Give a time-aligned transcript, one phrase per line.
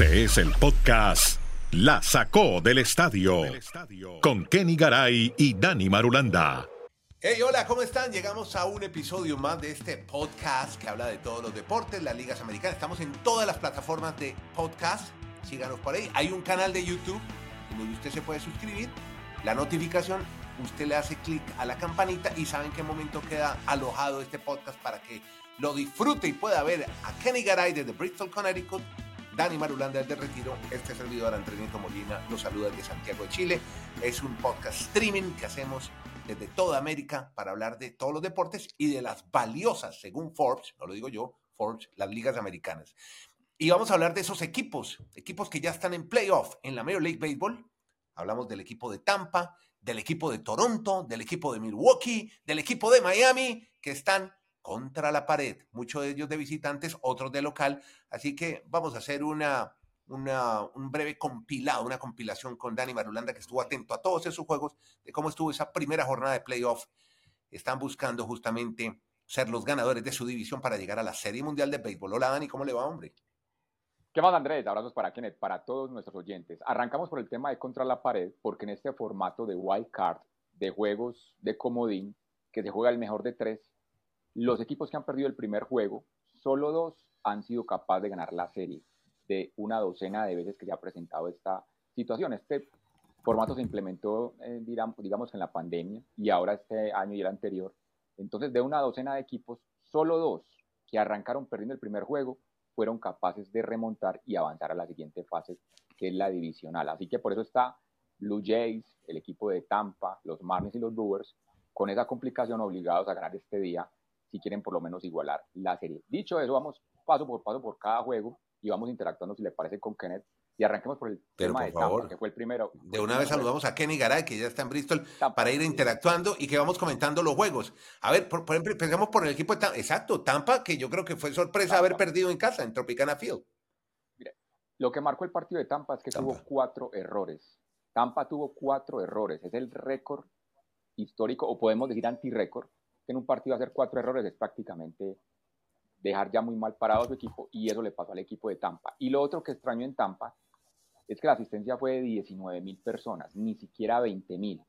[0.00, 1.40] Este es el podcast
[1.72, 3.42] La Sacó del Estadio
[4.22, 6.68] con Kenny Garay y Dani Marulanda.
[7.20, 8.12] Hey, hola, ¿cómo están?
[8.12, 12.14] Llegamos a un episodio más de este podcast que habla de todos los deportes, las
[12.14, 12.74] ligas americanas.
[12.74, 15.08] Estamos en todas las plataformas de podcast.
[15.42, 16.08] Síganos por ahí.
[16.14, 17.20] Hay un canal de YouTube
[17.76, 18.88] donde usted se puede suscribir.
[19.42, 20.20] La notificación,
[20.62, 24.38] usted le hace clic a la campanita y sabe en qué momento queda alojado este
[24.38, 25.20] podcast para que
[25.58, 28.82] lo disfrute y pueda ver a Kenny Garay desde Bristol, Connecticut
[29.38, 33.60] Dani Marulanda desde Retiro, este servidor Andrenito Molina los saluda desde Santiago de Chile.
[34.02, 35.92] Es un podcast streaming que hacemos
[36.26, 40.74] desde toda América para hablar de todos los deportes y de las valiosas, según Forbes,
[40.80, 42.96] no lo digo yo, Forbes, las ligas americanas.
[43.56, 46.82] Y vamos a hablar de esos equipos, equipos que ya están en playoff en la
[46.82, 47.64] Major League Baseball.
[48.16, 52.90] Hablamos del equipo de Tampa, del equipo de Toronto, del equipo de Milwaukee, del equipo
[52.90, 57.82] de Miami, que están contra la pared, muchos de ellos de visitantes, otros de local.
[58.10, 59.76] Así que vamos a hacer una,
[60.08, 64.46] una, un breve compilado, una compilación con Dani Marulanda, que estuvo atento a todos esos
[64.46, 66.86] juegos, de cómo estuvo esa primera jornada de playoff.
[67.50, 71.70] Están buscando justamente ser los ganadores de su división para llegar a la Serie Mundial
[71.70, 72.14] de Béisbol.
[72.14, 73.14] Hola Dani, ¿cómo le va, hombre?
[74.12, 74.66] ¿Qué más, Andrés?
[74.66, 76.58] Abrazos para Kenneth, para todos nuestros oyentes.
[76.64, 80.18] Arrancamos por el tema de contra la pared, porque en este formato de wild card,
[80.54, 82.16] de juegos de comodín,
[82.50, 83.70] que se juega el mejor de tres,
[84.44, 86.04] los equipos que han perdido el primer juego,
[86.36, 88.82] solo dos han sido capaces de ganar la serie
[89.26, 92.32] de una docena de veces que se ha presentado esta situación.
[92.32, 92.68] Este
[93.24, 97.74] formato se implementó, eh, digamos, en la pandemia y ahora este año y el anterior.
[98.16, 100.42] Entonces, de una docena de equipos, solo dos
[100.86, 102.38] que arrancaron perdiendo el primer juego
[102.76, 105.58] fueron capaces de remontar y avanzar a la siguiente fase,
[105.96, 106.88] que es la divisional.
[106.88, 107.76] Así que por eso está
[108.18, 111.36] Blue Jays, el equipo de Tampa, los Marlins y los Brewers,
[111.74, 113.88] con esa complicación obligados a ganar este día
[114.30, 116.02] si quieren por lo menos igualar la serie.
[116.08, 119.80] Dicho eso, vamos paso por paso por cada juego y vamos interactuando, si le parece,
[119.80, 120.24] con Kenneth.
[120.60, 122.72] Y arranquemos por el tema de Tampa, que fue el primero.
[122.74, 125.06] De una vez saludamos a Kenny Garay, que ya está en Bristol,
[125.36, 127.72] para ir interactuando y que vamos comentando los juegos.
[128.02, 129.76] A ver, por, ejemplo, empezamos por el equipo de Tampa.
[129.76, 133.44] Exacto, Tampa, que yo creo que fue sorpresa haber perdido en casa, en Tropicana Field.
[134.78, 137.60] Lo que marcó el partido de Tampa es que tuvo cuatro errores.
[137.92, 139.42] Tampa tuvo cuatro errores.
[139.44, 140.24] Es el récord
[140.96, 142.68] histórico, o podemos decir anti-récord,
[143.08, 145.18] en un partido hacer cuatro errores es prácticamente
[146.00, 148.56] dejar ya muy mal parado a su equipo y eso le pasó al equipo de
[148.56, 148.94] Tampa.
[148.98, 150.34] Y lo otro que extraño en Tampa
[151.08, 154.62] es que la asistencia fue de 19 mil personas, ni siquiera 20 mil.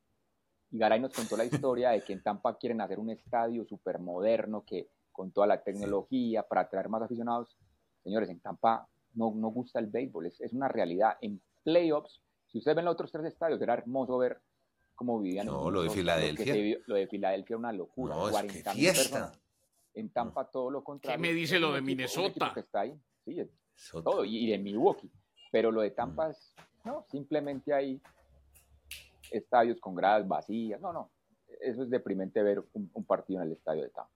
[0.72, 4.00] Y Garay nos contó la historia de que en Tampa quieren hacer un estadio súper
[4.00, 7.58] moderno, que con toda la tecnología para atraer más aficionados.
[8.04, 11.18] Señores, en Tampa no, no gusta el béisbol, es, es una realidad.
[11.22, 14.40] En playoffs, si ustedes ven los otros tres estadios, era hermoso ver
[15.00, 15.46] como vivían.
[15.46, 16.78] No, lo de Filadelfia.
[16.86, 18.16] Lo, de Filadelfia era una locura.
[18.16, 19.32] No, 40 fiesta.
[19.94, 21.16] En Tampa todo lo contrario.
[21.16, 22.52] ¿Qué me dice lo de Minnesota?
[22.54, 22.94] Que está ahí.
[23.24, 23.38] Sí,
[24.04, 24.26] todo.
[24.26, 25.10] Y, de Milwaukee.
[25.54, 26.32] Pero lo de Tampa mm.
[26.32, 28.02] es, no, simplemente hay
[29.32, 30.82] estadios con gradas vacías.
[30.82, 31.10] No, no.
[31.62, 34.12] Eso es deprimente ver un partido en el estadio de Tampa.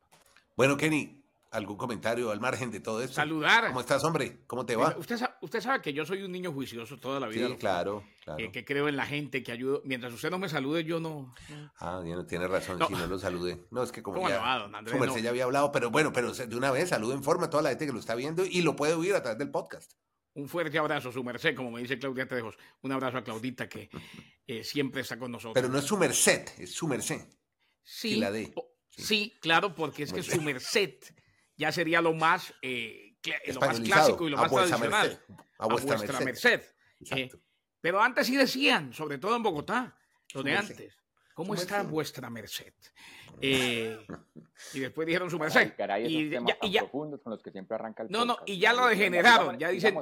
[0.57, 1.22] Bueno, Kenny,
[1.53, 3.13] ¿Algún comentario al margen de todo esto?
[3.13, 3.67] Saludar.
[3.67, 4.39] ¿Cómo estás, hombre?
[4.47, 4.95] ¿Cómo te va?
[4.97, 7.47] Usted, usted sabe que yo soy un niño juicioso toda la vida.
[7.47, 8.51] Sí, claro, claro.
[8.51, 9.83] Que, creo en la gente, que ayudo.
[9.85, 11.31] Mientras usted no me salude, yo no.
[11.77, 13.67] Ah, tiene razón, si no lo salude.
[13.69, 16.89] No, es que como ya, no, ya había hablado, pero bueno, pero de una vez
[16.89, 19.13] saludo en forma a toda la gente que lo está viendo y lo puede oír
[19.13, 19.93] a través del podcast.
[20.33, 22.57] Un fuerte abrazo, su merced, como me dice Claudia Tejos.
[22.81, 23.91] Un abrazo a Claudita, que
[24.47, 25.53] eh, siempre está con nosotros.
[25.53, 27.21] Pero no es su merced, es su merced.
[27.83, 28.51] Sí, la de.
[28.89, 30.95] sí, claro, porque es que su merced
[31.55, 33.15] ya sería lo más, eh,
[33.47, 35.19] lo más clásico y lo más tradicional.
[35.57, 36.61] a vuestra, merced.
[37.11, 37.29] Eh,
[37.79, 39.97] pero antes sí decían, sobre todo en Bogotá,
[40.33, 40.97] lo de antes.
[41.33, 42.73] ¿Cómo está vuestra merced?
[43.41, 43.97] Eh,
[44.73, 45.73] y después dijeron su merced.
[46.05, 46.29] y,
[46.69, 49.97] ya, con los que siempre arranca el No, no, y ya lo degeneraron, ya dicen.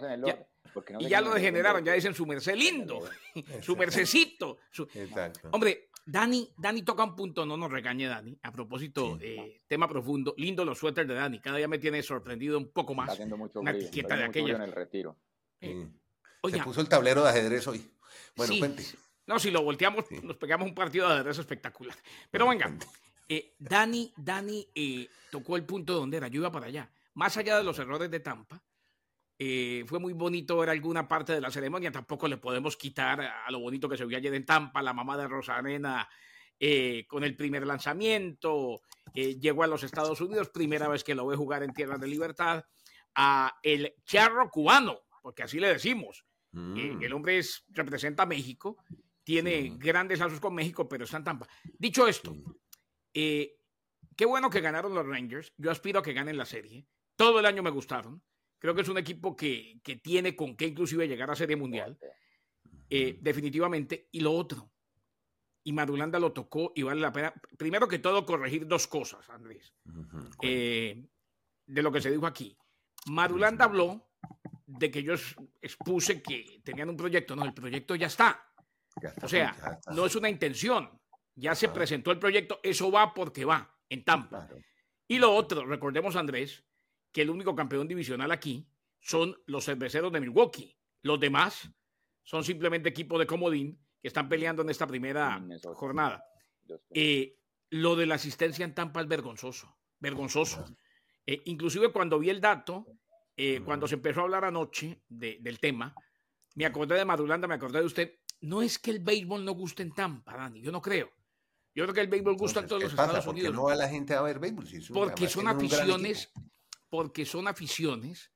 [1.00, 3.02] y ya lo degeneraron, ya dicen su merced lindo,
[3.62, 4.60] su mercecito.
[4.94, 5.50] Exacto.
[5.52, 8.38] Hombre, Dani, Dani toca un punto, no nos regañe Dani.
[8.44, 11.40] A propósito, eh, tema profundo, lindo los suéteres de Dani.
[11.40, 13.18] Cada día me tiene sorprendido un poco más.
[13.18, 14.56] Está mucho una etiqueta de aquella.
[14.56, 15.16] En el retiro.
[15.62, 15.88] Eh,
[16.50, 17.90] Se puso el tablero de ajedrez hoy.
[18.36, 18.84] Bueno, cuente.
[19.26, 21.96] No, si lo volteamos, nos pegamos un partido de ajedrez espectacular.
[22.30, 22.76] Pero venga,
[23.30, 24.68] eh, Dani, Dani
[25.32, 26.92] tocó el punto donde era, yo iba para allá.
[27.14, 28.62] Más allá de los errores de Tampa,
[29.44, 33.50] eh, fue muy bonito ver alguna parte de la ceremonia, tampoco le podemos quitar a
[33.50, 36.08] lo bonito que se vio ayer en Tampa, la mamá de Rosanena
[36.60, 38.84] eh, con el primer lanzamiento,
[39.16, 42.06] eh, llegó a los Estados Unidos, primera vez que lo ve jugar en Tierra de
[42.06, 42.64] Libertad,
[43.16, 46.24] a el charro cubano, porque así le decimos.
[46.52, 47.02] Mm.
[47.02, 48.78] el hombre es, representa a México,
[49.24, 51.48] tiene grandes lazos con México, pero está en Tampa.
[51.80, 52.36] Dicho esto,
[53.12, 53.58] qué
[54.28, 56.86] bueno que ganaron los Rangers, yo aspiro a que ganen la serie,
[57.16, 58.22] todo el año me gustaron
[58.62, 61.98] Creo que es un equipo que, que tiene con qué inclusive llegar a Serie Mundial.
[62.94, 64.10] Eh, definitivamente.
[64.12, 64.70] Y lo otro,
[65.64, 69.74] y Madulanda lo tocó y vale la pena, primero que todo, corregir dos cosas, Andrés,
[70.42, 71.08] eh,
[71.66, 72.56] de lo que se dijo aquí.
[73.08, 74.10] Madulanda habló
[74.68, 75.14] de que yo
[75.62, 78.46] expuse que tenían un proyecto, no, el proyecto ya está.
[79.24, 81.02] o sea, no es una intención,
[81.34, 84.50] ya se presentó el proyecto, eso va porque va, en Tampa.
[85.08, 86.64] Y lo otro, recordemos, Andrés,
[87.12, 88.68] que el único campeón divisional aquí
[89.00, 90.78] son los cerveceros de Milwaukee.
[91.02, 91.70] Los demás
[92.24, 95.44] son simplemente equipos de comodín que están peleando en esta primera
[95.74, 96.24] jornada.
[96.90, 97.38] Eh,
[97.70, 100.66] lo de la asistencia en Tampa es vergonzoso, vergonzoso.
[101.26, 102.86] Eh, inclusive cuando vi el dato,
[103.36, 105.96] eh, cuando se empezó a hablar anoche del tema,
[106.56, 108.20] me acordé de Madulanda, me acordé de usted.
[108.42, 111.12] No es que el béisbol no guste en Tampa, Dani, yo no creo.
[111.74, 113.56] Yo creo que el béisbol gusta en todos los Estados Unidos.
[113.56, 114.66] no va la gente a ver béisbol?
[114.94, 116.32] porque son aficiones,
[116.92, 118.32] porque son aficiones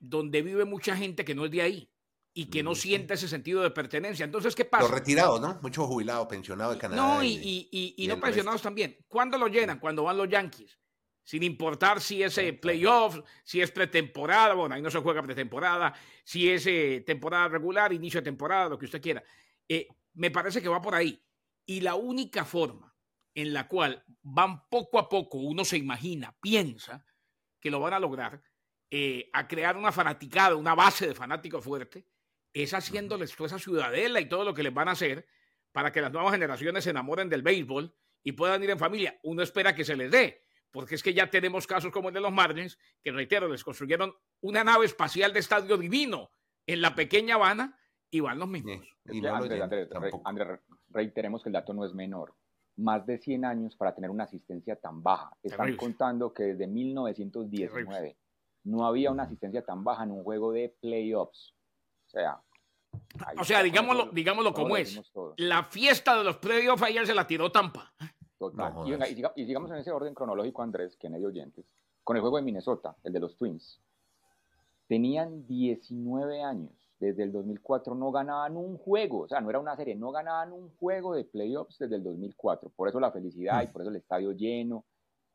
[0.00, 1.92] donde vive mucha gente que no es de ahí
[2.32, 4.24] y que no siente ese sentido de pertenencia.
[4.24, 4.84] Entonces, ¿qué pasa?
[4.84, 5.58] Los retirados, ¿no?
[5.62, 7.02] Muchos jubilados, pensionados de Canadá.
[7.02, 8.96] No, y, y, no pensionados también.
[9.08, 9.78] ¿Cuándo lo llenan?
[9.78, 10.78] Cuando van los Yankees.
[11.22, 15.94] Sin importar si es eh, playoff, si es pretemporada, bueno, ahí no se juega pretemporada,
[16.24, 19.22] si es eh, temporada regular, inicio de temporada, lo que usted quiera.
[19.68, 21.22] Eh, me parece que va por ahí.
[21.66, 22.89] Y la única forma
[23.34, 27.04] en la cual van poco a poco, uno se imagina, piensa
[27.60, 28.42] que lo van a lograr,
[29.32, 32.06] a crear una fanaticada, una base de fanáticos fuerte,
[32.52, 35.26] es haciéndoles toda esa ciudadela y todo lo que les van a hacer
[35.72, 37.94] para que las nuevas generaciones se enamoren del béisbol
[38.24, 39.18] y puedan ir en familia.
[39.22, 40.42] Uno espera que se les dé,
[40.72, 44.14] porque es que ya tenemos casos como el de los Marlins, que reitero, les construyeron
[44.40, 46.32] una nave espacial de estadio divino
[46.66, 47.78] en la pequeña Habana
[48.10, 48.86] y van los mismos.
[50.24, 52.34] Andrés, reiteremos que el dato no es menor.
[52.80, 55.30] Más de 100 años para tener una asistencia tan baja.
[55.42, 58.16] Están contando que desde 1919
[58.64, 61.54] no había una asistencia tan baja en un juego de playoffs.
[62.06, 62.40] O sea,
[63.38, 65.00] o sea, digámoslo, digámoslo como es.
[65.36, 67.92] La fiesta de los playoffs ayer se la tiró Tampa.
[68.38, 68.72] Total.
[69.36, 71.66] y, sigamos en ese orden cronológico, Andrés, que hay oyentes,
[72.02, 73.80] con el juego de Minnesota, el de los Twins.
[74.86, 76.72] Tenían 19 años.
[77.00, 79.22] Desde el 2004 no ganaban un juego.
[79.22, 82.70] O sea, no era una serie, no ganaban un juego de playoffs desde el 2004.
[82.76, 83.72] Por eso la felicidad y mm.
[83.72, 84.84] por eso el estadio lleno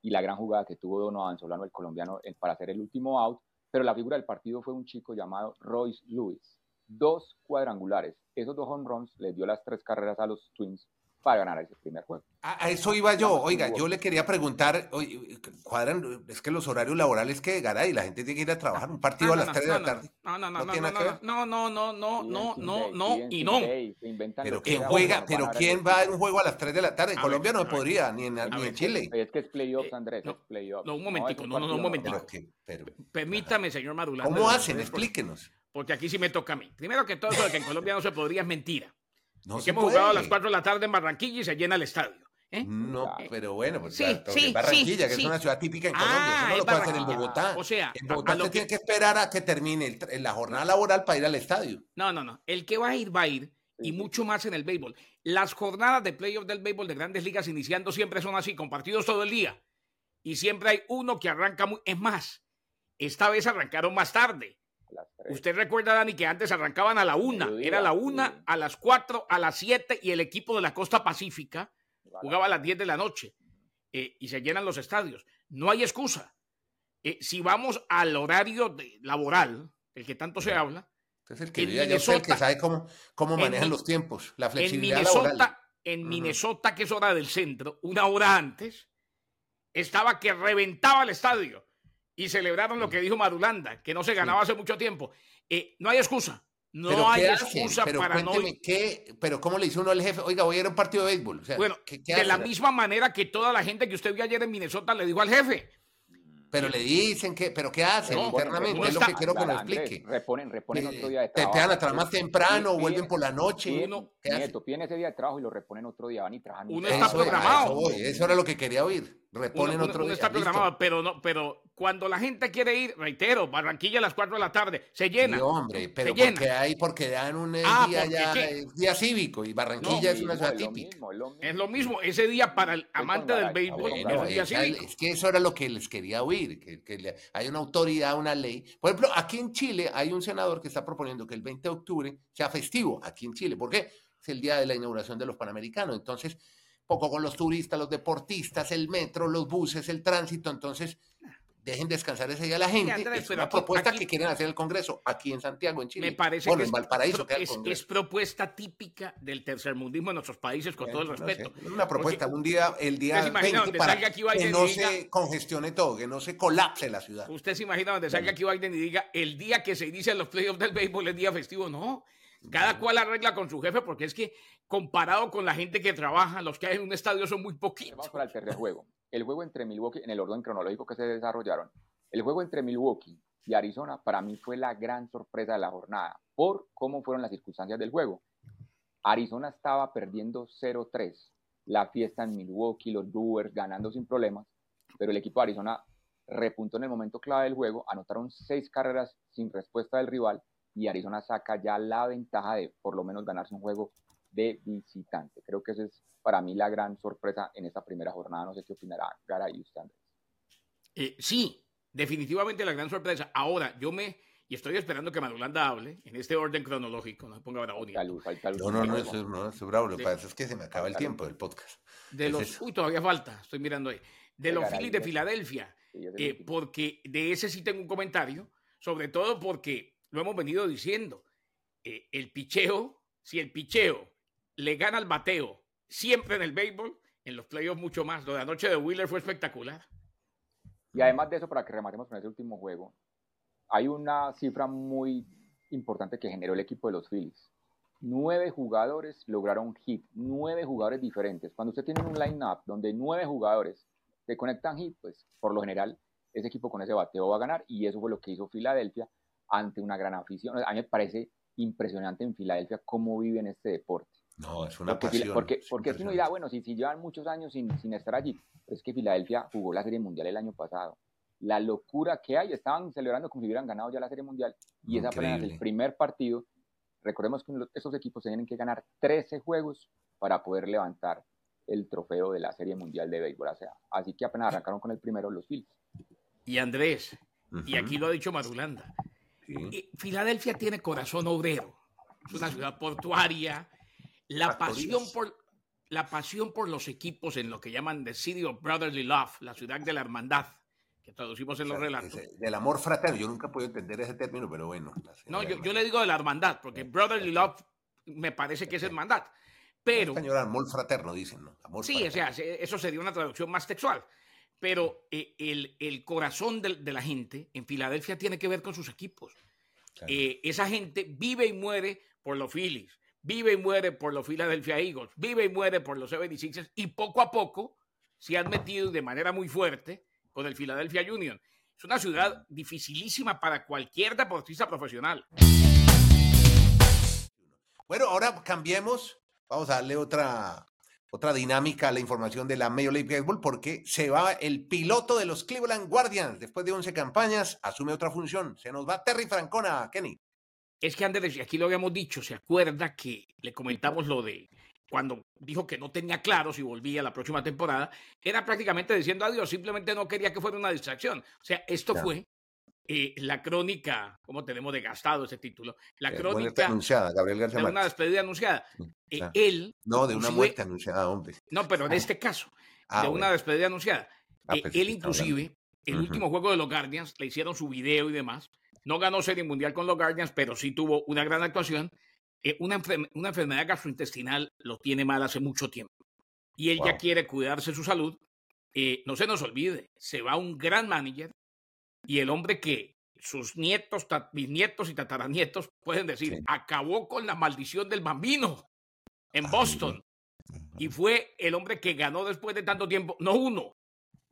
[0.01, 3.39] y la gran jugada que tuvo Donovan Solano, el colombiano, para hacer el último out.
[3.71, 8.15] Pero la figura del partido fue un chico llamado Royce Lewis dos cuadrangulares.
[8.35, 10.87] Esos dos home runs les dio las tres carreras a los Twins
[11.25, 12.23] para ganar ese primer juego.
[12.43, 13.41] A, eso iba yo.
[13.41, 18.03] Oiga, yo le quería preguntar, oye, cuadran, es que los horarios laborales que garay, la
[18.03, 20.11] gente tiene que ir a trabajar un partido a las 3 de la tarde.
[20.23, 23.59] No, no, no, no, no, no, no, no, no, no, no, no, y no.
[24.43, 27.13] Pero quién juega, pero quién va a un juego a las 3 de la tarde.
[27.13, 29.09] En Colombia no se podría, ni en, ni en Chile.
[29.11, 30.85] Es que es playoffs, Andrés, es playoffs.
[30.85, 32.23] No, un momentico, no, no, un momentico.
[33.11, 34.25] Permítame, señor Madula.
[34.25, 34.79] ¿Cómo hacen?
[34.79, 36.71] Explíquenos porque aquí sí me toca a mí.
[36.73, 38.94] Primero que todo, eso de que en Colombia no se podría es mentira.
[39.45, 41.83] No hemos jugado a las 4 de la tarde en Barranquilla y se llena el
[41.83, 42.25] estadio.
[42.51, 42.63] ¿eh?
[42.65, 46.47] No, pero bueno, pues sí, sí, Barranquilla, que es una ciudad típica en Colombia, eso
[46.47, 47.55] no ah, lo puede hacer en Bogotá.
[47.57, 51.17] O sea, en Bogotá usted tiene que esperar a que termine la jornada laboral para
[51.17, 51.83] ir al estadio.
[51.95, 52.41] No, no, no.
[52.45, 54.95] El que va a ir, va a ir, y mucho más en el béisbol.
[55.23, 59.05] Las jornadas de playoff del béisbol de grandes ligas iniciando siempre son así, con partidos
[59.05, 59.61] todo el día.
[60.23, 61.79] Y siempre hay uno que arranca muy.
[61.85, 62.43] Es más,
[62.97, 64.59] esta vez arrancaron más tarde.
[65.29, 69.25] Usted recuerda, Dani, que antes arrancaban a la una, era la una, a las cuatro,
[69.29, 71.73] a las siete y el equipo de la costa pacífica
[72.03, 73.35] jugaba a las diez de la noche
[73.91, 75.25] eh, y se llenan los estadios.
[75.49, 76.35] No hay excusa.
[77.03, 80.89] Eh, si vamos al horario laboral, el que tanto se habla,
[81.27, 85.61] es el que, el que sabe cómo, cómo manejan los tiempos, la flexibilidad en Minnesota,
[85.83, 88.89] En Minnesota, que es hora del centro, una hora antes,
[89.73, 91.64] estaba que reventaba el estadio
[92.15, 95.11] y celebraron lo que dijo Madulanda, que no se ganaba hace mucho tiempo.
[95.49, 96.43] Eh, no hay excusa.
[96.71, 100.19] No hay excusa para no Qué, pero ¿cómo le hizo uno al jefe?
[100.19, 101.41] Oiga, voy a ir a un partido de béisbol.
[101.57, 104.93] bueno, de la misma manera que toda la gente que usted vio ayer en Minnesota
[104.93, 105.69] le dijo al jefe.
[106.51, 108.87] Pero le dicen que, pero ¿qué hacen internamente?
[108.87, 110.03] es lo que quiero que me explique.
[110.05, 111.53] reponen, reponen otro día de trabajo.
[111.53, 113.85] Te, van a trabajar más temprano, vuelven por la noche.
[113.85, 116.67] Uno, nieto, piden ese día de trabajo y lo reponen otro día, van y trabajan.
[116.69, 117.89] Uno está programado.
[117.91, 119.25] Eso, era lo que quería oír.
[119.31, 120.05] Reponen otro día.
[120.05, 124.13] Uno está programado, pero, no, pero cuando la gente quiere ir, reitero, Barranquilla a las
[124.13, 125.37] 4 de la tarde, se llena.
[125.37, 128.33] Sí, hombre, pero porque hay, porque dan un eh, ah, día ya,
[128.73, 130.97] día cívico y Barranquilla es una ciudad típica.
[131.41, 133.91] es, lo mismo, ese día para el amante del béisbol
[134.29, 138.17] es, es, que eso era lo que les quería oír, que, que hay una autoridad,
[138.17, 138.63] una ley.
[138.79, 141.75] Por ejemplo, aquí en Chile hay un senador que está proponiendo que el 20 de
[141.75, 143.57] octubre sea festivo, aquí en Chile.
[143.57, 143.89] ¿Por qué?
[144.25, 145.95] Es el día de la inauguración de los Panamericanos.
[145.95, 146.37] Entonces,
[146.87, 150.49] poco con los turistas, los deportistas, el metro, los buses, el tránsito.
[150.49, 150.97] Entonces,
[151.63, 153.05] dejen descansar ese día a la gente.
[153.15, 156.09] es una propuesta que quieren hacer el Congreso aquí en Santiago, en Chile.
[156.09, 157.27] Me parece que en Valparaíso.
[157.65, 161.53] Es, propuesta típica del tercermundismo en nuestros países, con todo el respeto.
[161.65, 166.19] una propuesta, un día, el día 20 para que no se congestione todo, que no
[166.19, 167.29] se colapse la ciudad.
[167.29, 170.29] Usted se imagina donde salga aquí Biden y diga, el día que se inician los
[170.29, 171.69] playoffs del béisbol es día festivo.
[171.69, 172.03] No,
[172.51, 174.33] cada cual arregla con su jefe, porque es que
[174.67, 177.97] comparado con la gente que trabaja, los que hay en un estadio son muy poquitos.
[177.97, 178.85] Vamos para el tercer juego
[179.15, 181.69] el juego entre Milwaukee, en el orden cronológico que se desarrollaron,
[182.11, 186.19] el juego entre Milwaukee y Arizona para mí fue la gran sorpresa de la jornada,
[186.35, 188.21] por cómo fueron las circunstancias del juego.
[189.03, 191.15] Arizona estaba perdiendo 0-3,
[191.67, 194.45] la fiesta en Milwaukee, los Brewers ganando sin problemas,
[194.99, 195.81] pero el equipo de Arizona
[196.27, 200.41] repuntó en el momento clave del juego, anotaron seis carreras sin respuesta del rival
[200.75, 203.93] y Arizona saca ya la ventaja de por lo menos ganarse un juego
[204.31, 205.41] de visitante.
[205.45, 208.45] Creo que esa es para mí la gran sorpresa en esta primera jornada.
[208.45, 209.99] No sé qué opinará Gara y usted, Andrés.
[210.95, 213.31] Eh, sí, definitivamente la gran sorpresa.
[213.33, 214.19] Ahora, yo me...
[214.47, 217.27] Y estoy esperando que Madulanda hable en este orden cronológico.
[217.27, 217.83] No ponga bravo.
[217.85, 219.87] No, no, no, eso, no, es bravo.
[219.87, 221.81] Lo que pasa es que se me acaba el tiempo del podcast.
[222.11, 222.61] De los...
[222.61, 223.39] Uy, todavía falta.
[223.41, 223.99] Estoy mirando ahí.
[224.37, 225.75] De los Phillies de Filadelfia.
[225.93, 228.51] Eh, porque de ese sí tengo un comentario.
[228.79, 231.23] Sobre todo porque lo hemos venido diciendo.
[231.83, 234.09] Eh, el picheo, si el picheo
[234.55, 238.25] le gana al bateo siempre en el béisbol, en los playoffs mucho más.
[238.25, 239.85] Lo de anoche de Wheeler fue espectacular.
[240.93, 242.95] Y además de eso, para que rematemos con ese último juego,
[243.67, 245.25] hay una cifra muy
[245.71, 247.51] importante que generó el equipo de los Phillies.
[247.99, 251.53] Nueve jugadores lograron hit, nueve jugadores diferentes.
[251.53, 253.87] Cuando usted tiene un line-up donde nueve jugadores
[254.25, 255.97] se conectan hit, pues por lo general
[256.33, 259.09] ese equipo con ese bateo va a ganar y eso fue lo que hizo Filadelfia
[259.49, 260.57] ante una gran afición.
[260.57, 264.09] A mí me parece impresionante en Filadelfia cómo viven este deporte.
[264.37, 267.25] No, es una porque, Porque, porque es que uno dirá, bueno, si, si llevan muchos
[267.27, 268.37] años sin, sin estar allí,
[268.67, 270.97] es que Filadelfia jugó la Serie Mundial el año pasado.
[271.39, 274.97] La locura que hay, estaban celebrando como si hubieran ganado ya la Serie Mundial y
[274.97, 276.45] es apenas el primer partido.
[277.03, 281.23] Recordemos que esos equipos tienen que ganar 13 juegos para poder levantar
[281.67, 283.47] el trofeo de la Serie Mundial de Béisbol.
[283.47, 285.69] O sea, así que apenas arrancaron con el primero los Phillies.
[286.43, 287.17] Y Andrés,
[287.65, 288.31] y aquí lo ha dicho
[289.47, 291.77] Madulanda, Filadelfia tiene corazón obrero.
[292.27, 293.69] Es una ciudad portuaria,
[294.27, 295.37] la pasión, por,
[295.89, 299.53] la pasión por los equipos en lo que llaman The City of Brotherly Love, la
[299.53, 300.47] ciudad de la hermandad,
[301.03, 302.19] que traducimos en los relatos.
[302.37, 304.93] del amor fraterno, yo nunca puedo entender ese término, pero bueno.
[305.27, 307.61] No, yo, yo, le digo de la hermandad, porque Brotherly Love
[308.05, 309.23] me parece que es hermandad.
[309.83, 310.13] Pero.
[310.13, 311.57] Español, amor fraterno, dicen, ¿no?
[311.63, 314.03] Amor sí, o sea, eso sería una traducción más textual.
[314.59, 318.73] Pero eh, el, el, corazón de, de, la gente en Filadelfia tiene que ver con
[318.73, 319.33] sus equipos.
[320.07, 324.79] Eh, esa gente vive y muere por los Phillies, vive y muere por los Philadelphia
[324.79, 327.77] Eagles, vive y muere por los 76ers y poco a poco
[328.17, 331.39] se han metido de manera muy fuerte con el Philadelphia Union.
[331.77, 335.25] Es una ciudad dificilísima para cualquier deportista profesional.
[337.87, 339.17] Bueno, ahora cambiemos.
[339.47, 340.65] Vamos a darle otra,
[341.15, 345.17] otra dinámica a la información de la Major League Baseball porque se va el piloto
[345.17, 346.39] de los Cleveland Guardians.
[346.39, 348.57] Después de 11 campañas, asume otra función.
[348.57, 350.19] Se nos va Terry Francona, Kenny.
[350.79, 354.49] Es que Andrés, aquí lo habíamos dicho, ¿se acuerda que le comentamos lo de
[354.89, 357.89] cuando dijo que no tenía claro si volvía la próxima temporada?
[358.21, 361.19] Era prácticamente diciendo adiós, simplemente no quería que fuera una distracción.
[361.19, 362.25] O sea, esto fue
[362.87, 367.83] eh, la crónica, como tenemos desgastado ese título, la crónica anunciada, Gabriel García de una
[367.83, 368.65] despedida anunciada.
[369.09, 371.35] Eh, él no de una muerte anunciada, hombre.
[371.49, 372.51] No, pero en este caso,
[372.89, 374.07] ah, de una despedida anunciada.
[374.47, 378.09] Ah, eh, pues él inclusive, el último juego de los Guardians, le hicieron su video
[378.09, 378.51] y demás,
[378.85, 381.89] no ganó Serie Mundial con los Guardians, pero sí tuvo una gran actuación.
[382.43, 382.79] Eh, una,
[383.15, 386.05] una, enfermedad gastrointestinal lo tiene mal hace mucho tiempo.
[386.55, 388.15] Y él ya quiere cuidarse su salud.
[388.73, 391.33] Eh, no se nos olvide, se va un gran manager
[392.07, 397.89] y el hombre que sus nietos, bisnietos y tataranietos pueden decir, acabó con la maldición
[397.89, 398.69] del bambino
[399.33, 400.01] en Boston.
[400.77, 403.71] Y fue el hombre que ganó después de tanto tiempo, no uno,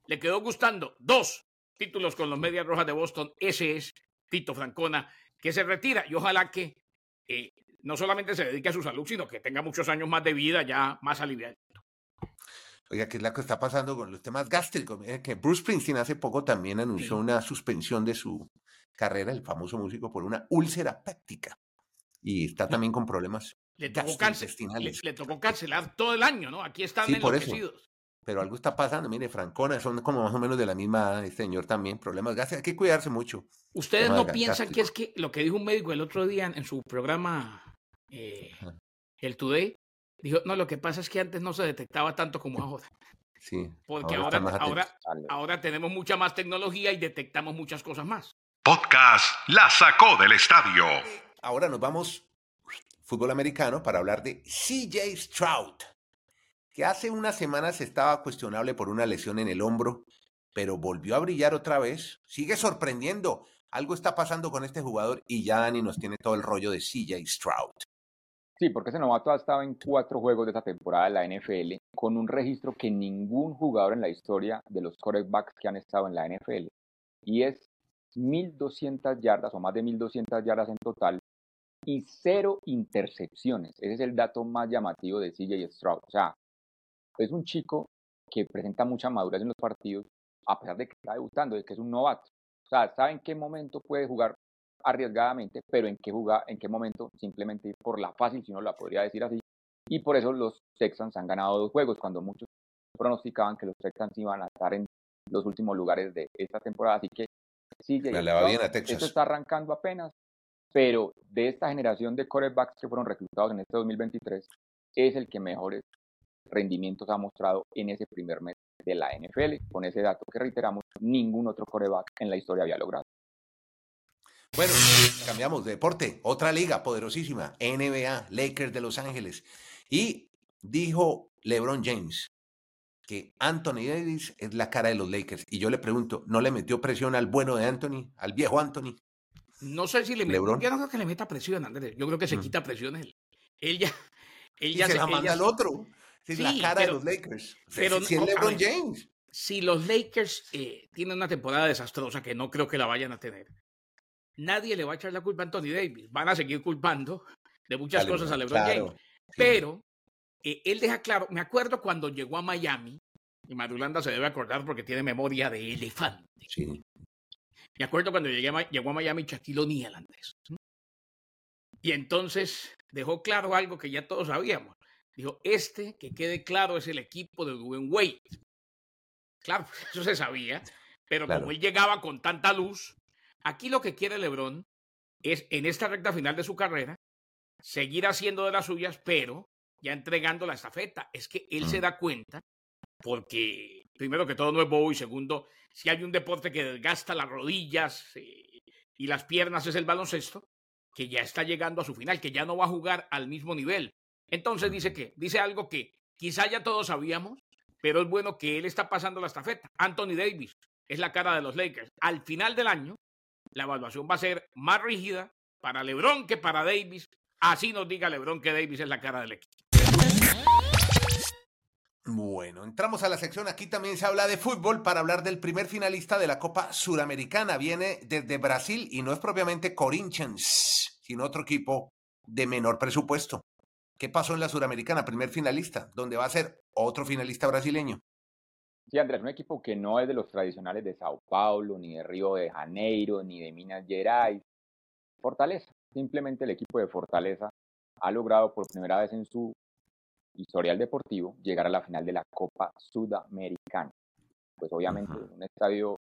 [0.05, 1.45] le quedó gustando dos
[1.77, 3.33] títulos con los Medias Rojas de Boston.
[3.39, 3.93] Ese es
[4.29, 6.77] Tito Francona, que se retira y ojalá que
[7.27, 7.51] eh,
[7.81, 10.61] no solamente se dedique a su salud, sino que tenga muchos años más de vida
[10.61, 11.55] ya más aliviado.
[12.93, 14.99] Oiga, ¿qué es lo que está pasando con los temas gástricos?
[15.23, 18.47] que Bruce Springsteen hace poco también anunció una suspensión de su
[18.95, 21.57] carrera, el famoso músico, por una úlcera péptica.
[22.21, 24.15] Y está también con problemas le tocó,
[25.01, 26.63] le, tocó cancelar todo el año, ¿no?
[26.63, 27.89] Aquí están sí, enloquecidos
[28.23, 29.09] pero algo está pasando.
[29.09, 32.53] Mire, Francona, son como más o menos de la misma este señor también, problemas gas,
[32.53, 33.47] hay que cuidarse mucho.
[33.73, 36.63] ¿Ustedes no piensan que es que lo que dijo un médico el otro día en
[36.63, 37.75] su programa,
[38.09, 38.51] eh,
[39.17, 39.75] el Today,
[40.23, 42.89] dijo, no, lo que pasa es que antes no se detectaba tanto como ahora.
[43.39, 43.69] Sí.
[43.85, 44.87] Porque ahora, ahora,
[45.27, 48.37] ahora, tenemos mucha más tecnología y detectamos muchas cosas más.
[48.63, 50.85] Podcast La sacó del estadio.
[51.41, 52.23] Ahora nos vamos
[53.01, 55.75] fútbol americano para hablar de CJ Stroud,
[56.71, 60.05] que hace unas semanas estaba cuestionable por una lesión en el hombro,
[60.53, 62.21] pero volvió a brillar otra vez.
[62.25, 63.45] Sigue sorprendiendo.
[63.71, 66.79] Algo está pasando con este jugador y ya Dani nos tiene todo el rollo de
[66.79, 67.73] CJ Stroud.
[68.59, 71.75] Sí, porque ese novato ha estado en cuatro juegos de esta temporada de la NFL
[71.95, 76.07] con un registro que ningún jugador en la historia de los quarterbacks que han estado
[76.07, 76.67] en la NFL.
[77.23, 77.69] Y es
[78.15, 81.19] 1.200 yardas o más de 1.200 yardas en total
[81.85, 83.75] y cero intercepciones.
[83.79, 85.99] Ese es el dato más llamativo de CJ Stroud.
[86.07, 86.33] O sea,
[87.17, 87.87] es un chico
[88.29, 90.05] que presenta mucha madurez en los partidos,
[90.47, 92.29] a pesar de que está debutando, de que es un novato.
[92.65, 94.35] O sea, sabe en qué momento puede jugar
[94.83, 98.61] arriesgadamente, pero en qué, jugar, en qué momento simplemente ir por la fácil, si no
[98.61, 99.39] la podría decir así.
[99.89, 102.47] Y por eso los Texans han ganado dos juegos, cuando muchos
[102.97, 104.85] pronosticaban que los Texans iban a estar en
[105.29, 106.97] los últimos lugares de esta temporada.
[106.97, 107.25] Así que
[107.79, 110.11] sí, esto está arrancando apenas,
[110.71, 114.47] pero de esta generación de quarterbacks que fueron reclutados en este 2023,
[114.95, 115.81] es el que mejores
[116.49, 120.83] rendimientos ha mostrado en ese primer mes de la NFL, con ese dato que reiteramos,
[120.99, 123.02] ningún otro quarterback en la historia había logrado.
[124.55, 124.73] Bueno,
[125.25, 126.19] cambiamos de deporte.
[126.21, 129.43] Otra liga poderosísima, NBA, Lakers de Los Ángeles.
[129.89, 130.29] Y
[130.61, 132.31] dijo LeBron James
[133.07, 135.45] que Anthony Davis es la cara de los Lakers.
[135.49, 138.95] Y yo le pregunto, ¿no le metió presión al bueno de Anthony, al viejo Anthony?
[139.61, 140.59] No sé si le metió.
[140.59, 141.95] Yo no creo que le meta presión, Andrés.
[141.97, 142.41] Yo creo que se mm.
[142.41, 143.15] quita presión él.
[143.59, 143.93] Él ya.
[144.57, 145.87] Él ya se, la manda al otro.
[146.25, 147.57] Es la cara de los Lakers.
[147.75, 149.09] Pero, si, LeBron James.
[149.31, 153.19] Si los Lakers eh, tienen una temporada desastrosa, que no creo que la vayan a
[153.19, 153.47] tener,
[154.37, 156.11] nadie le va a echar la culpa a Anthony Davis.
[156.11, 157.25] Van a seguir culpando
[157.67, 158.93] de muchas cosas a LeBron James.
[159.35, 159.83] Pero
[160.43, 163.01] eh, él deja claro, me acuerdo cuando llegó a Miami,
[163.47, 166.29] y Madulanda se debe acordar porque tiene memoria de elefante.
[166.47, 166.83] Sí.
[167.77, 170.37] Me acuerdo cuando llegué llegó a Miami Shaquille O'Neal, Andrés.
[171.81, 174.77] Y entonces dejó claro algo que ya todos sabíamos.
[175.15, 178.21] Dijo, este, que quede claro, es el equipo de Dwayne Wade.
[179.41, 180.63] Claro, eso se sabía,
[181.07, 182.95] pero como él llegaba con tanta luz,
[183.43, 184.65] Aquí lo que quiere LeBron
[185.21, 186.95] es, en esta recta final de su carrera,
[187.59, 189.49] seguir haciendo de las suyas, pero
[189.81, 191.09] ya entregando la estafeta.
[191.13, 191.81] Es que él se mm.
[191.81, 192.41] da cuenta,
[192.99, 197.15] porque primero que todo no es bobo y segundo, si hay un deporte que desgasta
[197.15, 198.61] las rodillas eh,
[198.97, 200.47] y las piernas es el baloncesto,
[200.93, 203.55] que ya está llegando a su final, que ya no va a jugar al mismo
[203.55, 203.93] nivel.
[204.29, 207.39] Entonces dice que, dice algo que quizá ya todos sabíamos,
[207.81, 209.69] pero es bueno que él está pasando la estafeta.
[209.77, 210.53] Anthony Davis
[210.87, 211.91] es la cara de los Lakers.
[211.99, 212.95] Al final del año,
[213.53, 217.09] la evaluación va a ser más rígida para LeBron que para Davis.
[217.39, 219.53] Así nos diga LeBron que Davis es la cara del equipo.
[222.05, 223.47] Bueno, entramos a la sección.
[223.47, 227.57] Aquí también se habla de fútbol para hablar del primer finalista de la Copa Suramericana.
[227.57, 231.93] Viene desde Brasil y no es propiamente Corinthians, sino otro equipo
[232.25, 233.41] de menor presupuesto.
[233.97, 235.05] ¿Qué pasó en la Suramericana?
[235.05, 237.99] Primer finalista, donde va a ser otro finalista brasileño.
[238.87, 242.03] Sí, Andrés, un equipo que no es de los tradicionales de Sao Paulo, ni de
[242.03, 244.41] Río de Janeiro, ni de Minas Gerais.
[245.19, 247.49] Fortaleza, simplemente el equipo de Fortaleza
[248.01, 249.53] ha logrado por primera vez en su
[250.35, 253.91] historial deportivo llegar a la final de la Copa Sudamericana.
[254.55, 255.97] Pues obviamente un estadio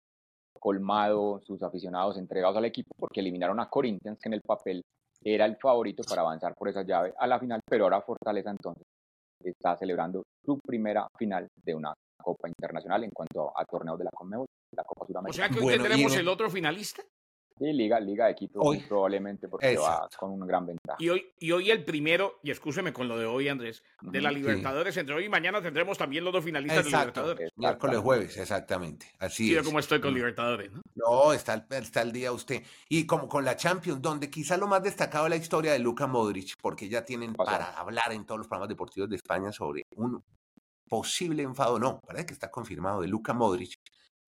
[0.58, 4.82] colmado, sus aficionados entregados al equipo porque eliminaron a Corinthians, que en el papel
[5.22, 8.84] era el favorito para avanzar por esa llave a la final, pero ahora Fortaleza entonces
[9.42, 14.10] está celebrando su primera final de una Copa Internacional en cuanto a torneos de la
[14.10, 15.46] Conmebol, la Copa Sudamericana.
[15.46, 17.02] O sea que hoy tendremos el otro finalista.
[17.58, 20.98] Sí, Liga, Liga de Quito, probablemente porque va con una gran ventaja.
[21.00, 24.30] Y hoy, y hoy el primero, y escúcheme con lo de hoy, Andrés, de la
[24.30, 27.50] Libertadores, entre hoy y mañana tendremos también los dos finalistas de Libertadores.
[27.56, 29.06] Miércoles, jueves, exactamente.
[29.18, 30.82] Así sí, como estoy con Libertadores, ¿no?
[30.96, 32.62] No, está, está el día usted.
[32.90, 36.06] Y como con la Champions, donde quizá lo más destacado es la historia de Luka
[36.06, 40.22] Modric, porque ya tienen para hablar en todos los programas deportivos de España sobre un
[40.88, 43.78] posible enfado, no, parece que está confirmado de Luca Modric,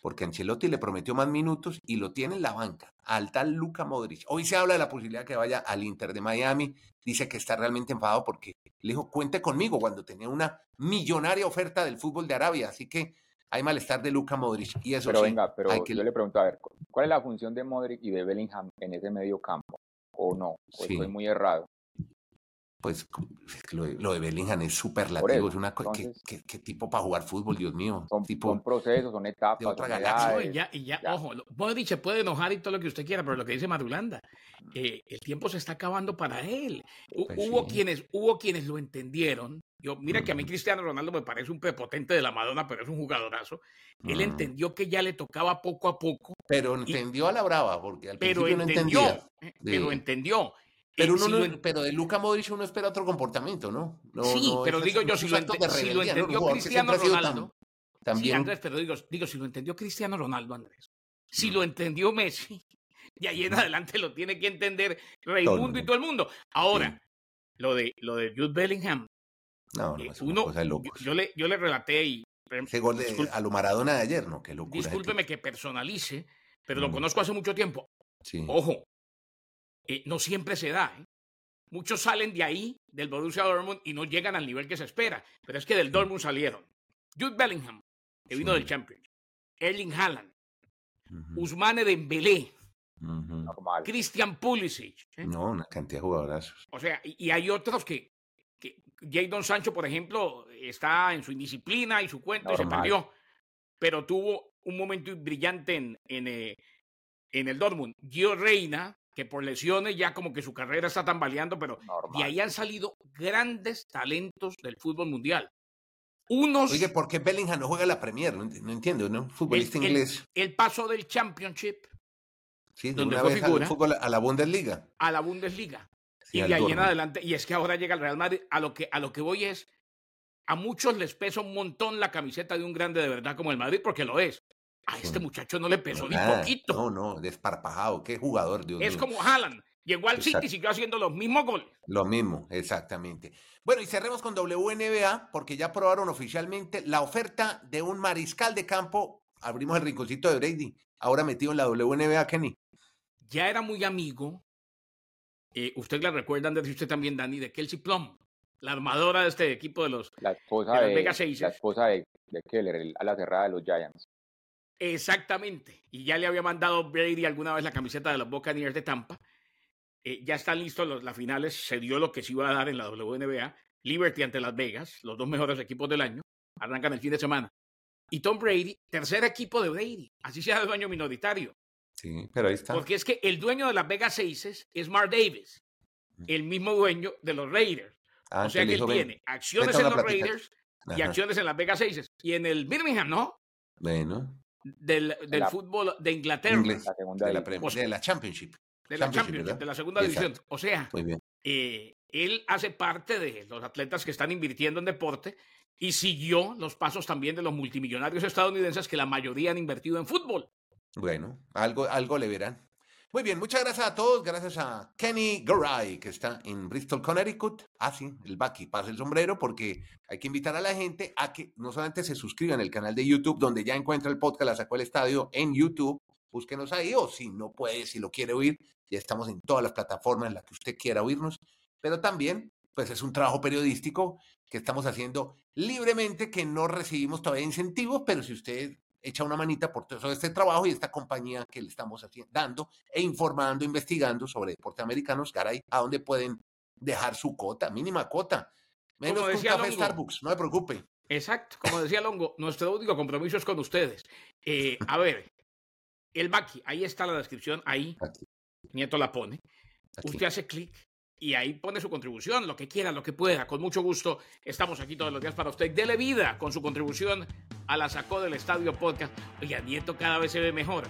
[0.00, 3.84] porque Ancelotti le prometió más minutos y lo tiene en la banca, al tal Luca
[3.84, 4.24] Modric.
[4.28, 7.56] Hoy se habla de la posibilidad que vaya al Inter de Miami, dice que está
[7.56, 12.34] realmente enfadado porque le dijo, cuente conmigo cuando tenía una millonaria oferta del fútbol de
[12.34, 13.14] Arabia, así que
[13.50, 16.58] hay malestar de Luca Modric y eso Pero venga, pero yo le pregunto, a ver,
[16.90, 19.80] ¿cuál es la función de Modric y de Bellingham en ese medio campo?
[20.12, 20.50] ¿O no?
[20.50, 21.66] ¿O estoy muy errado?
[22.80, 23.08] Pues
[23.72, 26.12] lo de, lo de Bellingham es superlativo, es una ¿qué,
[26.46, 28.06] qué, tipo para jugar fútbol, Dios mío.
[28.08, 30.44] Son, tipo, procesos, son etapas.
[30.44, 33.24] Y ya, y ya, ojo, bueno, se puede enojar y todo lo que usted quiera,
[33.24, 34.20] pero lo que dice Madulanda,
[34.74, 36.84] eh, el tiempo se está acabando para él.
[37.08, 39.60] Pues hubo, quienes, hubo quienes lo entendieron.
[39.80, 42.82] Yo, mira que a mí Cristiano Ronaldo me parece un prepotente de la Madonna, pero
[42.82, 43.60] es un jugadorazo.
[44.04, 46.34] Él entendió que ya le tocaba poco a poco.
[46.46, 49.30] Pero entendió a la brava, porque al pero principio entendió, no entendía.
[49.40, 50.52] Eh, pero entendió.
[50.98, 54.00] Pero, uno pero de Luca Modric uno espera otro comportamiento, ¿no?
[54.24, 57.54] sí, pero digo yo, si lo, entendió Cristiano Ronaldo.
[58.02, 58.34] también...
[58.34, 60.90] Andrés, pero digo, digo, si lo entendió Cristiano Ronaldo, Andrés.
[61.30, 62.60] Si lo entendió Messi,
[63.14, 66.28] y ahí en adelante lo tiene que entender Raimundo y todo el mundo.
[66.52, 67.00] Ahora,
[67.58, 69.06] lo de lo de Jude Bellingham.
[69.74, 72.24] No, no, eh, es uno, cosa de Yo, le, yo le relaté y.
[72.80, 74.42] Gol de, a lo Maradona de ayer, ¿no?
[74.42, 74.82] Qué locura.
[74.82, 76.26] Discúlpeme que personalice,
[76.66, 76.92] pero lo mm.
[76.92, 77.86] conozco hace mucho tiempo.
[78.22, 78.42] Sí.
[78.48, 78.84] Ojo,
[79.88, 80.94] eh, no siempre se da.
[80.98, 81.04] ¿eh?
[81.70, 85.24] Muchos salen de ahí, del Borussia Dortmund, y no llegan al nivel que se espera.
[85.44, 86.64] Pero es que del Dortmund salieron.
[87.18, 87.82] Jude Bellingham,
[88.28, 89.10] que vino del Champions.
[89.58, 90.32] Erling Haaland.
[91.36, 92.52] Usmane Dembélé.
[93.84, 95.08] Christian Pulisic.
[95.16, 95.26] ¿eh?
[95.26, 96.52] No, una cantidad de jugadores.
[96.70, 98.12] O sea, y, hay otros que,
[98.58, 103.10] que Jadon Sancho, por ejemplo, está en su indisciplina y su cuento y se perdió.
[103.78, 106.56] Pero tuvo un momento brillante en, en,
[107.32, 107.94] en el Dortmund.
[108.08, 111.80] Gio Reina, que por lesiones ya como que su carrera está tambaleando, pero
[112.16, 115.50] de ahí han salido grandes talentos del fútbol mundial.
[116.28, 116.70] Unos.
[116.70, 118.36] Oye, ¿por qué Bellingham no juega la Premier?
[118.36, 119.28] No, entiendo, ¿no?
[119.28, 120.24] Futbolista inglés.
[120.32, 121.78] El, paso del Championship.
[122.72, 124.86] Sí, donde una vez al fútbol, a la Bundesliga.
[125.00, 125.90] A la Bundesliga.
[126.32, 127.20] y de ahí en adelante.
[127.20, 128.42] Y es que ahora llega el Real Madrid.
[128.52, 129.66] A lo que, a lo que voy es.
[130.46, 133.58] A muchos les pesa un montón la camiseta de un grande de verdad como el
[133.58, 134.37] Madrid, porque lo es.
[134.88, 136.72] A este muchacho no le pesó ni poquito.
[136.72, 138.02] No, no, desparpajado.
[138.02, 139.62] Qué jugador, Dios Es como Haaland.
[139.84, 141.66] Llegó al City y siguió haciendo los mismos goles.
[141.86, 143.32] Lo mismo, exactamente.
[143.64, 148.64] Bueno, y cerremos con WNBA, porque ya aprobaron oficialmente la oferta de un mariscal de
[148.64, 149.24] campo.
[149.42, 152.56] Abrimos el rinconcito de Brady, ahora metido en la WNBA, Kenny.
[153.28, 154.42] Ya era muy amigo.
[155.52, 158.16] Eh, usted la recuerda, Andrés, y usted también, Dani, de Kelsey Plum,
[158.60, 162.42] la armadora de este equipo de los, la esposa de, Vega La esposa de, de
[162.42, 164.08] Keller, a la cerrada de los Giants.
[164.78, 165.84] Exactamente.
[165.90, 169.20] Y ya le había mandado Brady alguna vez la camiseta de los Buccaneers de Tampa.
[170.04, 171.54] Eh, ya están listos las finales.
[171.54, 173.54] Se dio lo que se iba a dar en la WNBA.
[173.82, 176.22] Liberty ante Las Vegas, los dos mejores equipos del año.
[176.60, 177.48] Arrancan el fin de semana.
[178.10, 180.12] Y Tom Brady, tercer equipo de Brady.
[180.22, 181.54] Así sea de dueño minoritario.
[181.94, 182.74] Sí, pero ahí está.
[182.74, 185.62] Porque es que el dueño de Las Vegas Aces es Mark Davis,
[186.26, 187.94] el mismo dueño de los Raiders.
[188.30, 190.50] Ah, o sea que él tiene acciones en los Raiders
[190.96, 192.06] y acciones en Las Vegas Aces.
[192.22, 193.40] Y en el Birmingham, ¿no?
[193.80, 196.62] Bueno del, del fútbol de Inglaterra.
[196.62, 198.54] de, la de, la Championship.
[198.88, 200.34] De la Championship, de la segunda división.
[200.48, 200.90] O sea,
[201.44, 205.36] eh, él hace parte de los atletas que están invirtiendo en deporte
[205.78, 210.06] y siguió los pasos también de los multimillonarios estadounidenses que la mayoría han invertido en
[210.06, 210.50] fútbol.
[210.96, 212.67] Bueno, algo, algo le verán.
[213.10, 214.22] Muy bien, muchas gracias a todos.
[214.22, 217.62] Gracias a Kenny Garay, que está en Bristol, Connecticut.
[217.78, 221.32] Ah, sí, el Bucky, pasa el sombrero, porque hay que invitar a la gente a
[221.32, 224.56] que no solamente se suscriban al canal de YouTube, donde ya encuentra el podcast La
[224.56, 226.02] Sacó el Estadio en YouTube.
[226.30, 228.58] Búsquenos ahí, o si no puede, si lo quiere oír,
[228.90, 231.40] ya estamos en todas las plataformas en las que usted quiera oírnos.
[231.80, 237.46] Pero también, pues es un trabajo periodístico que estamos haciendo libremente, que no recibimos todavía
[237.46, 238.76] incentivos, pero si usted
[239.08, 243.00] echa una manita por todo este trabajo y esta compañía que le estamos dando e
[243.00, 246.42] informando, investigando sobre deportes americanos, caray, a dónde pueden
[246.74, 248.52] dejar su cota, mínima cota.
[248.98, 250.84] Menos un café Starbucks, no me preocupe.
[251.08, 254.04] Exacto, como decía Longo, nuestro único compromiso es con ustedes.
[254.44, 255.32] Eh, a ver,
[256.12, 257.96] el Baki, ahí está la descripción, ahí.
[258.72, 259.40] Nieto la pone.
[260.04, 260.72] Usted hace clic
[261.20, 263.46] y ahí pone su contribución, lo que quiera, lo que pueda.
[263.46, 265.70] Con mucho gusto estamos aquí todos los días para usted.
[265.70, 267.26] Dele vida con su contribución
[267.66, 269.12] a la sacó del estadio podcast.
[269.40, 270.84] Oiga, Nieto cada vez se ve mejor.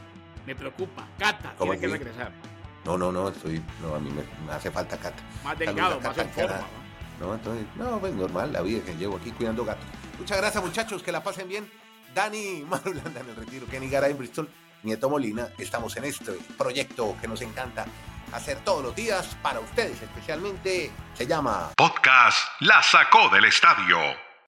[0.46, 1.08] Me preocupa.
[1.18, 2.32] Cata, tiene que regresar.
[2.84, 5.22] No, no, no, estoy, no, a mí me, hace falta Cata.
[5.44, 6.66] Más delgado, más en forma.
[7.20, 9.84] No, entonces, no, pues normal, la vida que llevo aquí cuidando gatos.
[10.18, 11.68] Muchas gracias, muchachos, que la pasen bien.
[12.14, 14.48] Dani Marulanda en el retiro, Kenny Garay en Bristol,
[14.84, 17.86] Nieto Molina, estamos en este proyecto que nos encanta
[18.32, 20.90] hacer todos los días para ustedes especialmente.
[21.14, 24.27] Se llama Podcast La Sacó del Estadio.